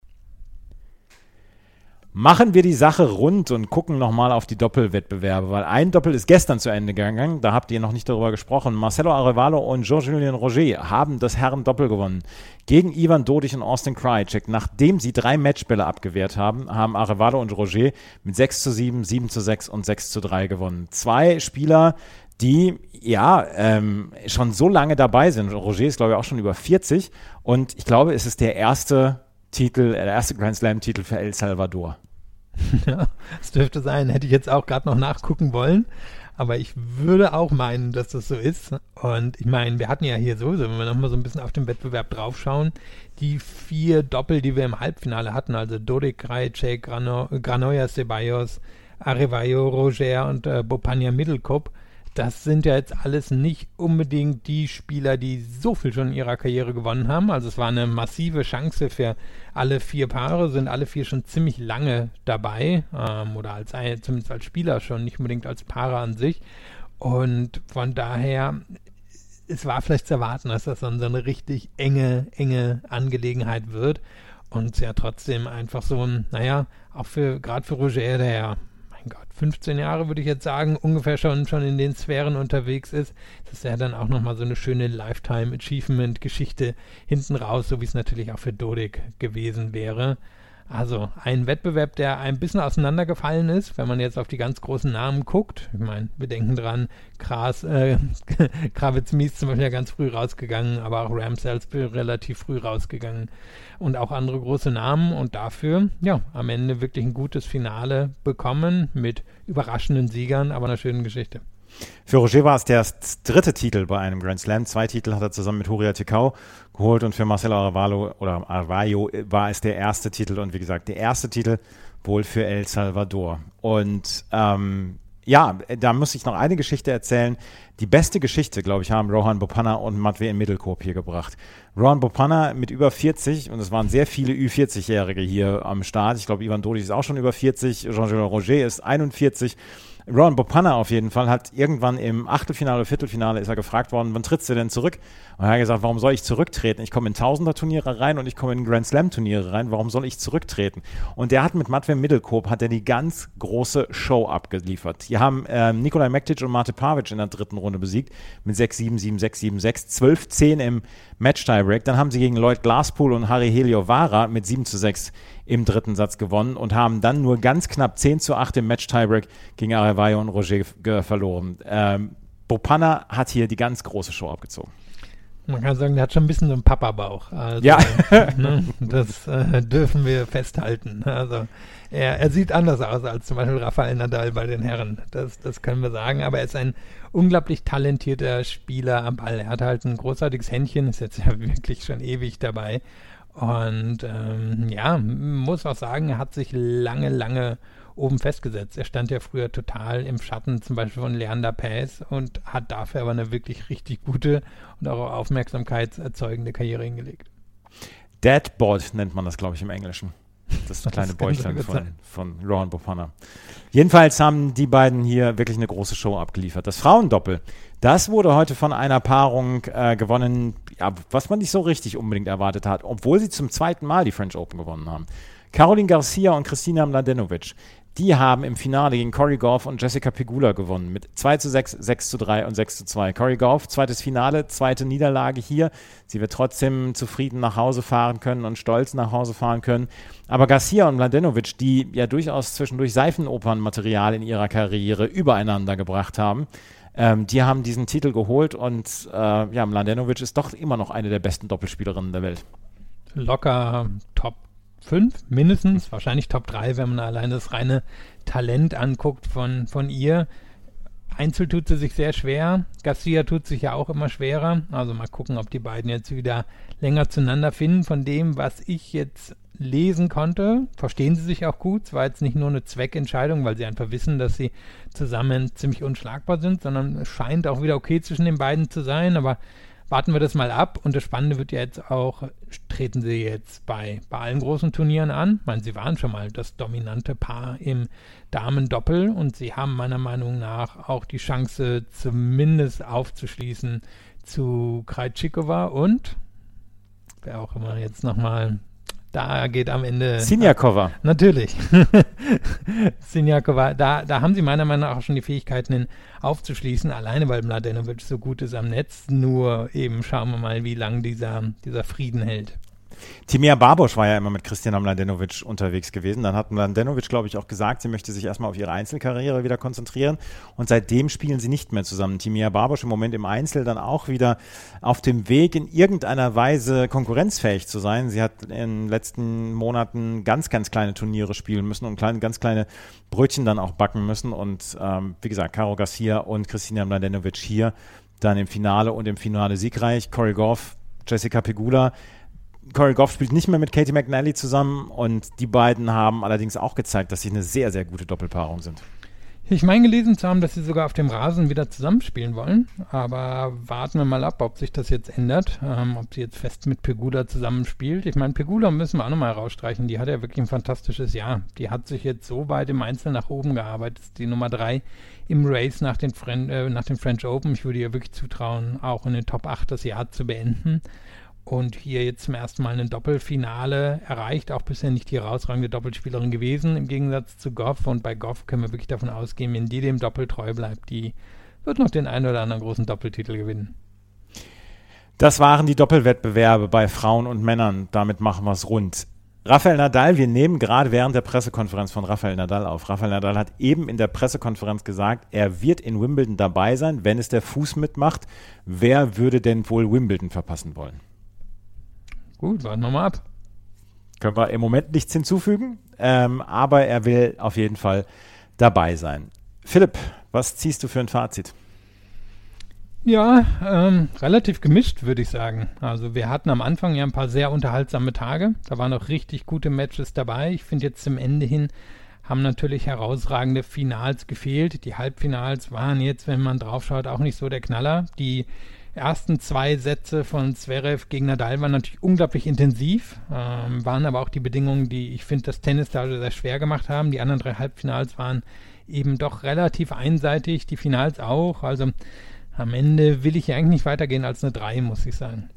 [2.13, 6.27] Machen wir die Sache rund und gucken nochmal auf die Doppelwettbewerbe, weil ein Doppel ist
[6.27, 8.73] gestern zu Ende gegangen, da habt ihr noch nicht darüber gesprochen.
[8.73, 12.21] Marcelo Arevalo und Jean-Julien Roger haben das Herren-Doppel gewonnen.
[12.65, 14.49] Gegen Ivan Dodig und Austin Krajicek.
[14.49, 17.91] Nachdem sie drei Matchbälle abgewehrt haben, haben Arevalo und Roger
[18.25, 20.87] mit 6 zu 7, 7 zu 6 und 6 zu 3 gewonnen.
[20.91, 21.95] Zwei Spieler,
[22.41, 25.53] die ja ähm, schon so lange dabei sind.
[25.53, 27.09] Roger ist, glaube ich, auch schon über 40
[27.41, 31.97] und ich glaube, es ist der erste Titel, der erste Grand Slam-Titel für El Salvador.
[32.85, 34.09] Ja, das dürfte sein.
[34.09, 35.85] Hätte ich jetzt auch gerade noch nachgucken wollen.
[36.37, 38.73] Aber ich würde auch meinen, dass das so ist.
[38.95, 41.51] Und ich meine, wir hatten ja hier sowieso, wenn wir nochmal so ein bisschen auf
[41.51, 42.71] den Wettbewerb draufschauen,
[43.19, 48.59] die vier Doppel, die wir im Halbfinale hatten, also Dodek, Krajcek, Grano, Granoya Ceballos,
[48.99, 51.69] Arevayo, Roger und äh, Bopania Middlecop,
[52.13, 56.35] das sind ja jetzt alles nicht unbedingt die Spieler, die so viel schon in ihrer
[56.35, 57.31] Karriere gewonnen haben.
[57.31, 59.15] Also es war eine massive Chance für
[59.53, 63.71] alle vier Paare, sind alle vier schon ziemlich lange dabei ähm, oder als
[64.01, 66.41] zumindest als Spieler schon, nicht unbedingt als Paare an sich.
[66.99, 68.61] Und von daher,
[69.47, 74.01] es war vielleicht zu erwarten, dass das dann so eine richtig enge, enge Angelegenheit wird.
[74.49, 78.57] Und ja trotzdem einfach so ein, naja, auch für, gerade für Roger, der ja
[79.01, 82.93] mein Gott, 15 Jahre würde ich jetzt sagen, ungefähr schon, schon in den Sphären unterwegs
[82.93, 83.13] ist.
[83.45, 86.75] Das ist ja dann auch nochmal so eine schöne Lifetime Achievement Geschichte
[87.07, 90.17] hinten raus, so wie es natürlich auch für Dodik gewesen wäre.
[90.71, 94.89] Also ein Wettbewerb, der ein bisschen auseinandergefallen ist, wenn man jetzt auf die ganz großen
[94.89, 95.69] Namen guckt.
[95.73, 97.97] Ich meine, wir denken dran, Kras, äh,
[98.73, 103.29] Kravitz Mies zum Beispiel ja ganz früh rausgegangen, aber auch Ram Salisbury relativ früh rausgegangen
[103.79, 108.87] und auch andere große Namen und dafür, ja, am Ende wirklich ein gutes Finale bekommen
[108.93, 111.41] mit überraschenden Siegern, aber einer schönen Geschichte.
[112.05, 112.85] Für Roger war es der
[113.23, 114.65] dritte Titel bei einem Grand Slam.
[114.65, 116.33] Zwei Titel hat er zusammen mit Huria Tikau
[116.73, 120.87] geholt und für Marcelo Arvalo oder Arvayo war es der erste Titel und wie gesagt,
[120.87, 121.57] der erste Titel
[122.03, 123.39] wohl für El Salvador.
[123.61, 127.37] Und ähm, ja, da muss ich noch eine Geschichte erzählen.
[127.79, 131.37] Die beste Geschichte, glaube ich, haben Rohan Bopana und Matvey Mittelkorb hier gebracht.
[131.77, 136.17] Rohan Bopana mit über 40 und es waren sehr viele Ü40-Jährige hier am Start.
[136.17, 139.55] Ich glaube, Ivan Dodig ist auch schon über 40, Jean-Jules Roger ist 41
[140.07, 144.23] Ron Bopana auf jeden Fall hat irgendwann im Achtelfinale Viertelfinale ist er gefragt worden, wann
[144.23, 144.97] trittst du denn zurück?
[145.37, 146.81] Und er hat gesagt, warum soll ich zurücktreten?
[146.81, 149.69] Ich komme in Tausender-Turniere rein und ich komme in Grand Slam-Turniere rein.
[149.69, 150.81] Warum soll ich zurücktreten?
[151.15, 155.09] Und der hat mit Matvey Middelkoop hat er die ganz große Show abgeliefert.
[155.09, 158.11] Die haben ähm, Nikolai Mektic und Mate Pavic in der dritten Runde besiegt
[158.43, 160.81] mit 6-7, 7-6, 7-6, 12-10 im
[161.19, 161.85] Match-Tiebreak.
[161.85, 165.11] Dann haben sie gegen Lloyd Glasspool und Harry Heliovara mit 7 6
[165.45, 169.27] im dritten Satz gewonnen und haben dann nur ganz knapp 10 8 im Match-Tiebreak
[169.57, 170.63] gegen Arevayo und Roger
[171.03, 171.57] verloren.
[171.65, 172.15] Ähm,
[172.47, 174.71] Bopana hat hier die ganz große Show abgezogen.
[175.47, 177.31] Man kann sagen, der hat schon ein bisschen so einen Papa-Bauch.
[177.31, 177.79] Also, Ja.
[178.37, 181.03] ne, das äh, dürfen wir festhalten.
[181.03, 181.47] Also
[181.89, 184.99] er, er sieht anders aus als zum Beispiel Rafael Nadal bei den Herren.
[185.11, 186.23] Das, das können wir sagen.
[186.23, 186.73] Aber er ist ein
[187.11, 189.39] unglaublich talentierter Spieler am Ball.
[189.39, 192.81] Er hat halt ein großartiges Händchen, ist jetzt ja wirklich schon ewig dabei.
[193.33, 197.57] Und ähm, ja, muss auch sagen, er hat sich lange, lange
[197.95, 198.77] oben festgesetzt.
[198.77, 203.01] Er stand ja früher total im Schatten, zum Beispiel von Leander Paes und hat dafür
[203.01, 204.41] aber eine wirklich richtig gute
[204.79, 207.29] und auch aufmerksamkeitserzeugende Karriere hingelegt.
[208.23, 210.13] Deadboard nennt man das, glaube ich, im Englischen.
[210.67, 211.95] Das Das kleine Bäuchlein von, sein.
[212.01, 213.11] von Rowan Bopana.
[213.71, 216.67] Jedenfalls haben die beiden hier wirklich eine große Show abgeliefert.
[216.67, 217.41] Das Frauendoppel,
[217.81, 222.27] das wurde heute von einer Paarung äh, gewonnen, ja, was man nicht so richtig unbedingt
[222.27, 225.07] erwartet hat, obwohl sie zum zweiten Mal die French Open gewonnen haben.
[225.51, 227.55] Caroline Garcia und Christina Mladenovic,
[227.97, 231.71] die haben im Finale gegen Cory Goff und Jessica Pegula gewonnen mit 2 zu 6,
[231.71, 233.11] 6 zu 3 und 6 zu 2.
[233.13, 235.71] Cory Goff, zweites Finale, zweite Niederlage hier.
[236.05, 239.89] Sie wird trotzdem zufrieden nach Hause fahren können und stolz nach Hause fahren können.
[240.29, 246.47] Aber Garcia und Mladenovic, die ja durchaus zwischendurch Seifenopernmaterial in ihrer Karriere übereinander gebracht haben,
[246.95, 251.09] ähm, die haben diesen Titel geholt und äh, ja, Mladenovic ist doch immer noch eine
[251.09, 252.45] der besten Doppelspielerinnen der Welt.
[253.13, 254.35] Locker Top
[254.81, 257.83] 5 mindestens, wahrscheinlich Top 3, wenn man allein das reine
[258.25, 260.27] Talent anguckt von, von ihr.
[261.21, 262.65] Einzel tut sie sich sehr schwer.
[262.81, 264.63] Garcia tut sich ja auch immer schwerer.
[264.71, 266.47] Also mal gucken, ob die beiden jetzt wieder
[266.79, 267.83] länger zueinander finden.
[267.83, 271.83] Von dem, was ich jetzt lesen konnte, verstehen sie sich auch gut.
[271.85, 274.51] Es war jetzt nicht nur eine Zweckentscheidung, weil sie einfach wissen, dass sie
[274.95, 279.15] zusammen ziemlich unschlagbar sind, sondern es scheint auch wieder okay zwischen den beiden zu sein.
[279.15, 279.37] Aber
[279.91, 280.79] warten wir das mal ab.
[280.83, 282.23] Und das Spannende wird ja jetzt auch,
[282.69, 285.39] treten sie jetzt bei, bei allen großen Turnieren an.
[285.41, 287.89] Ich meine, sie waren schon mal das dominante Paar im
[288.31, 293.81] Damen-Doppel und sie haben meiner Meinung nach auch die Chance, zumindest aufzuschließen
[294.23, 296.15] zu Krajcikova und
[297.23, 298.59] wer auch immer jetzt nochmal,
[299.11, 300.91] da geht am Ende Sinjakova.
[301.03, 301.55] Natürlich.
[302.99, 305.87] Sinjakova, da, da haben sie meiner Meinung nach auch schon die Fähigkeiten hin
[306.21, 309.05] aufzuschließen, alleine weil Mladenovic so gut ist am Netz.
[309.09, 312.57] Nur eben schauen wir mal, wie lange dieser, dieser Frieden hält.
[313.27, 316.23] Timea Barbosch war ja immer mit Christina Mladenovic unterwegs gewesen.
[316.23, 319.57] Dann hat Mladenovic, glaube ich, auch gesagt, sie möchte sich erstmal auf ihre Einzelkarriere wieder
[319.57, 320.17] konzentrieren.
[320.55, 322.19] Und seitdem spielen sie nicht mehr zusammen.
[322.19, 324.37] Timea Barbosch im Moment im Einzel dann auch wieder
[324.81, 328.09] auf dem Weg, in irgendeiner Weise konkurrenzfähig zu sein.
[328.09, 332.39] Sie hat in den letzten Monaten ganz, ganz kleine Turniere spielen müssen und kleine, ganz
[332.39, 332.67] kleine
[333.09, 334.33] Brötchen dann auch backen müssen.
[334.33, 337.73] Und ähm, wie gesagt, Caro Garcia und Christina Mladenovic hier
[338.21, 340.11] dann im Finale und im Finale siegreich.
[340.11, 341.91] Corey Goff, Jessica Pegula.
[342.73, 346.75] Corey Goff spielt nicht mehr mit Katie McNally zusammen und die beiden haben allerdings auch
[346.75, 348.81] gezeigt, dass sie eine sehr, sehr gute Doppelpaarung sind.
[349.53, 353.51] Ich meine gelesen zu haben, dass sie sogar auf dem Rasen wieder zusammenspielen wollen, aber
[353.65, 356.81] warten wir mal ab, ob sich das jetzt ändert, ähm, ob sie jetzt fest mit
[356.81, 358.05] Pegula zusammenspielt.
[358.05, 361.41] Ich meine, Pegula müssen wir auch nochmal rausstreichen, die hat ja wirklich ein fantastisches Jahr.
[361.57, 364.83] Die hat sich jetzt so weit im Einzel nach oben gearbeitet, die Nummer drei
[365.27, 367.51] im Race nach den, Fren äh, nach den French Open.
[367.51, 370.81] Ich würde ihr wirklich zutrauen, auch in den Top 8 das Jahr zu beenden
[371.43, 376.31] und hier jetzt zum ersten Mal ein Doppelfinale erreicht, auch bisher nicht die herausragende Doppelspielerin
[376.31, 377.87] gewesen, im Gegensatz zu Goff.
[377.87, 381.13] Und bei Goff können wir wirklich davon ausgehen, wenn die dem Doppel treu bleibt, die
[381.63, 383.75] wird noch den einen oder anderen großen Doppeltitel gewinnen.
[385.17, 387.87] Das waren die Doppelwettbewerbe bei Frauen und Männern.
[387.91, 389.07] Damit machen wir es rund.
[389.43, 392.89] Rafael Nadal, wir nehmen gerade während der Pressekonferenz von Rafael Nadal auf.
[392.89, 397.17] Rafael Nadal hat eben in der Pressekonferenz gesagt, er wird in Wimbledon dabei sein, wenn
[397.17, 398.27] es der Fuß mitmacht.
[398.65, 400.99] Wer würde denn wohl Wimbledon verpassen wollen?
[402.41, 403.21] Gut, warten wir mal ab.
[404.19, 408.05] Können wir im Moment nichts hinzufügen, ähm, aber er will auf jeden Fall
[408.57, 409.29] dabei sein.
[409.63, 409.97] Philipp,
[410.31, 411.53] was ziehst du für ein Fazit?
[413.03, 415.69] Ja, ähm, relativ gemischt, würde ich sagen.
[415.79, 418.53] Also wir hatten am Anfang ja ein paar sehr unterhaltsame Tage.
[418.67, 420.51] Da waren auch richtig gute Matches dabei.
[420.51, 421.69] Ich finde jetzt zum Ende hin
[422.23, 424.85] haben natürlich herausragende Finals gefehlt.
[424.85, 428.05] Die Halbfinals waren jetzt, wenn man draufschaut, auch nicht so der Knaller.
[428.19, 428.45] Die
[428.93, 434.29] ersten zwei Sätze von Zverev gegen Nadal waren natürlich unglaublich intensiv, ähm, waren aber auch
[434.29, 437.11] die Bedingungen, die ich finde, das Tennis da sehr schwer gemacht haben.
[437.11, 438.43] Die anderen drei Halbfinals waren
[438.87, 441.63] eben doch relativ einseitig, die Finals auch.
[441.63, 441.91] Also
[442.57, 445.49] am Ende will ich ja eigentlich nicht weitergehen als eine 3, muss ich sagen.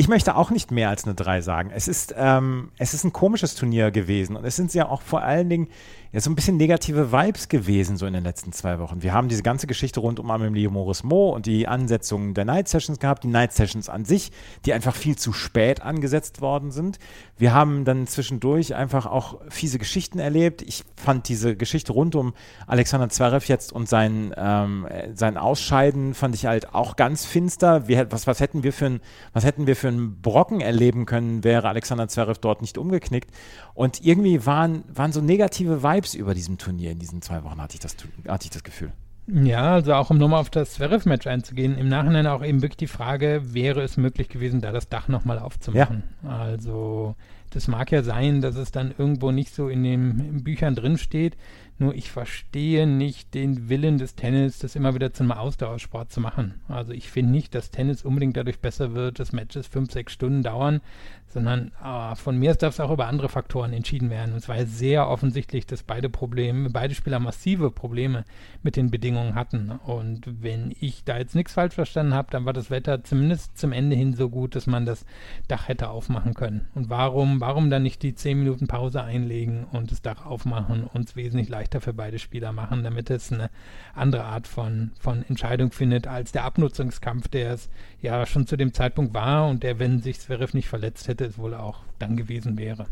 [0.00, 1.72] Ich möchte auch nicht mehr als eine 3 sagen.
[1.74, 5.22] Es ist, ähm, es ist ein komisches Turnier gewesen und es sind ja auch vor
[5.22, 5.66] allen Dingen
[6.10, 9.02] ja, so ein bisschen negative Vibes gewesen, so in den letzten zwei Wochen.
[9.02, 12.98] Wir haben diese ganze Geschichte rund um Amelie Morismo und die Ansetzungen der Night Sessions
[12.98, 14.32] gehabt, die Night Sessions an sich,
[14.64, 16.98] die einfach viel zu spät angesetzt worden sind.
[17.36, 20.62] Wir haben dann zwischendurch einfach auch fiese Geschichten erlebt.
[20.62, 22.32] Ich fand diese Geschichte rund um
[22.66, 27.86] Alexander Zverev jetzt und sein, ähm, sein Ausscheiden fand ich halt auch ganz finster.
[27.86, 29.00] Wir, was, was, hätten wir für ein,
[29.34, 33.30] was hätten wir für einen Brocken erleben können, wäre Alexander Zverev dort nicht umgeknickt.
[33.74, 37.74] Und irgendwie waren, waren so negative Vibes über diesem Turnier in diesen zwei Wochen, hatte
[37.74, 37.96] ich das,
[38.26, 38.92] hatte ich das Gefühl.
[39.30, 42.86] Ja, also auch um nochmal auf das Zverev-Match einzugehen, im Nachhinein auch eben wirklich die
[42.86, 46.04] Frage, wäre es möglich gewesen, da das Dach nochmal aufzumachen?
[46.22, 46.30] Ja.
[46.30, 47.14] Also
[47.50, 51.36] das mag ja sein, dass es dann irgendwo nicht so in den Büchern drinsteht.
[51.80, 56.60] Nur ich verstehe nicht den Willen des Tennis, das immer wieder zum Ausdauersport zu machen.
[56.66, 60.42] Also ich finde nicht, dass Tennis unbedingt dadurch besser wird, dass Matches fünf, sechs Stunden
[60.42, 60.80] dauern,
[61.28, 64.32] sondern äh, von mir darf es auch über andere Faktoren entschieden werden.
[64.32, 68.24] Und es war ja sehr offensichtlich, dass beide Probleme, beide Spieler massive Probleme
[68.62, 69.70] mit den Bedingungen hatten.
[69.70, 73.72] Und wenn ich da jetzt nichts falsch verstanden habe, dann war das Wetter zumindest zum
[73.72, 75.04] Ende hin so gut, dass man das
[75.46, 76.66] Dach hätte aufmachen können.
[76.74, 81.08] Und warum, warum dann nicht die zehn Minuten Pause einlegen und das Dach aufmachen und
[81.08, 83.50] es wesentlich leichter leichter für beide Spieler machen, damit es eine
[83.94, 87.68] andere Art von, von Entscheidung findet als der Abnutzungskampf, der es
[88.00, 91.36] ja schon zu dem Zeitpunkt war und der, wenn sich Zverev nicht verletzt hätte, es
[91.38, 92.86] wohl auch dann gewesen wäre.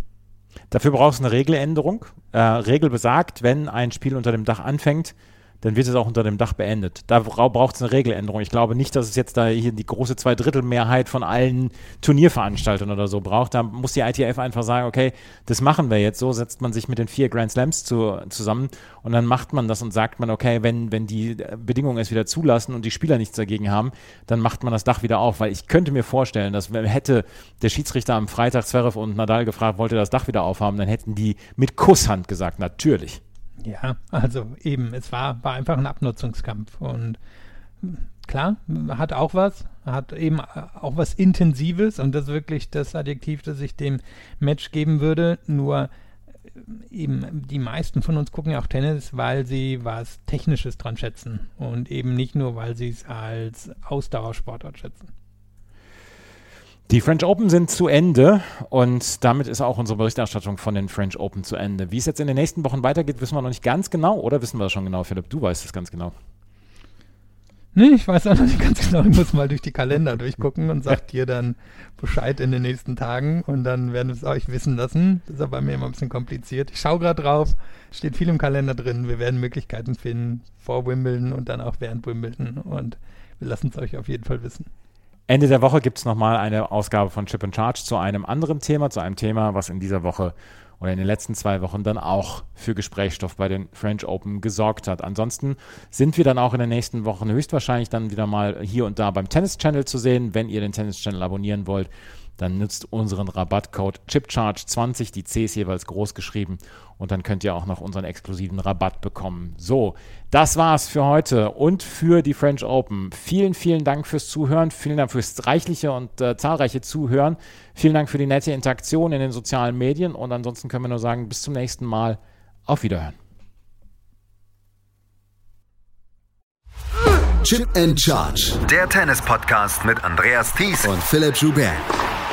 [0.69, 2.05] Dafür brauchst du eine Regeländerung.
[2.33, 5.15] Äh, Regel besagt, wenn ein Spiel unter dem Dach anfängt,
[5.61, 7.01] dann wird es auch unter dem Dach beendet.
[7.07, 8.40] Da braucht es eine Regeländerung.
[8.40, 13.09] Ich glaube nicht, dass es jetzt da hier die große Zweidrittelmehrheit von allen Turnierveranstaltern oder
[13.09, 13.55] so braucht.
[13.55, 15.12] Da muss die ITF einfach sagen, okay,
[15.47, 18.69] das machen wir jetzt so, setzt man sich mit den vier Grand Slams zu, zusammen
[19.03, 22.27] und dann macht man das und sagt man, okay, wenn, wenn die Bedingungen es wieder
[22.27, 23.92] zulassen und die Spieler nichts dagegen haben,
[24.27, 25.40] dann macht man das Dach wieder auf.
[25.40, 27.25] Weil ich könnte mir vorstellen, dass hätte
[27.62, 31.14] der Schiedsrichter am Freitag Zverev und Nadal gefragt, wollte das Dach wieder aufhaben, dann hätten
[31.14, 33.23] die mit Kusshand gesagt, natürlich.
[33.64, 37.19] Ja, also eben, es war, war einfach ein Abnutzungskampf und
[38.27, 38.57] klar,
[38.88, 43.61] hat auch was, hat eben auch was Intensives und das ist wirklich das Adjektiv, das
[43.61, 44.01] ich dem
[44.38, 45.90] Match geben würde, nur
[46.55, 50.97] äh, eben die meisten von uns gucken ja auch Tennis, weil sie was Technisches dran
[50.97, 55.09] schätzen und eben nicht nur, weil sie es als Ausdauersportart schätzen.
[56.92, 61.18] Die French Open sind zu Ende und damit ist auch unsere Berichterstattung von den French
[61.18, 61.90] Open zu Ende.
[61.90, 64.40] Wie es jetzt in den nächsten Wochen weitergeht, wissen wir noch nicht ganz genau oder
[64.40, 65.29] wissen wir das schon genau, Philipp?
[65.29, 66.12] Du weißt es ganz genau.
[67.75, 69.03] Nee, ich weiß auch noch nicht ganz genau.
[69.03, 71.57] Ich muss mal durch die Kalender durchgucken und sagt dir dann
[71.96, 75.22] Bescheid in den nächsten Tagen und dann werden wir es euch wissen lassen.
[75.27, 76.70] Das ist aber bei mir immer ein bisschen kompliziert.
[76.70, 77.57] Ich schaue gerade drauf,
[77.90, 79.09] steht viel im Kalender drin.
[79.09, 82.96] Wir werden Möglichkeiten finden vor Wimbledon und dann auch während Wimbledon und
[83.40, 84.66] wir lassen es euch auf jeden Fall wissen.
[85.29, 88.61] Ende der Woche gibt es nochmal eine Ausgabe von Chip and Charge zu einem anderen
[88.61, 90.35] Thema, zu einem Thema, was in dieser Woche
[90.79, 94.87] oder in den letzten zwei Wochen dann auch für Gesprächsstoff bei den French Open gesorgt
[94.87, 95.03] hat.
[95.03, 95.57] Ansonsten
[95.91, 99.11] sind wir dann auch in den nächsten Wochen höchstwahrscheinlich dann wieder mal hier und da
[99.11, 100.33] beim Tennis Channel zu sehen.
[100.35, 101.91] Wenn ihr den Tennis Channel abonnieren wollt,
[102.37, 106.59] dann nutzt unseren Rabattcode ChipCharge20, die C ist jeweils groß geschrieben
[106.99, 109.55] und dann könnt ihr auch noch unseren exklusiven Rabatt bekommen.
[109.59, 109.94] So,
[110.31, 113.11] das war's für heute und für die French Open.
[113.12, 117.37] Vielen, vielen Dank fürs Zuhören, vielen Dank fürs reichliche und äh, zahlreiche Zuhören.
[117.75, 120.99] Vielen Dank für die nette Interaktion in den sozialen Medien und ansonsten können wir nur
[120.99, 122.18] sagen, bis zum nächsten Mal.
[122.64, 123.14] Auf Wiederhören.
[127.44, 128.59] Chip and Charge.
[128.68, 131.77] Der Tennis-Podcast mit Andreas Thies und Philipp Joubert.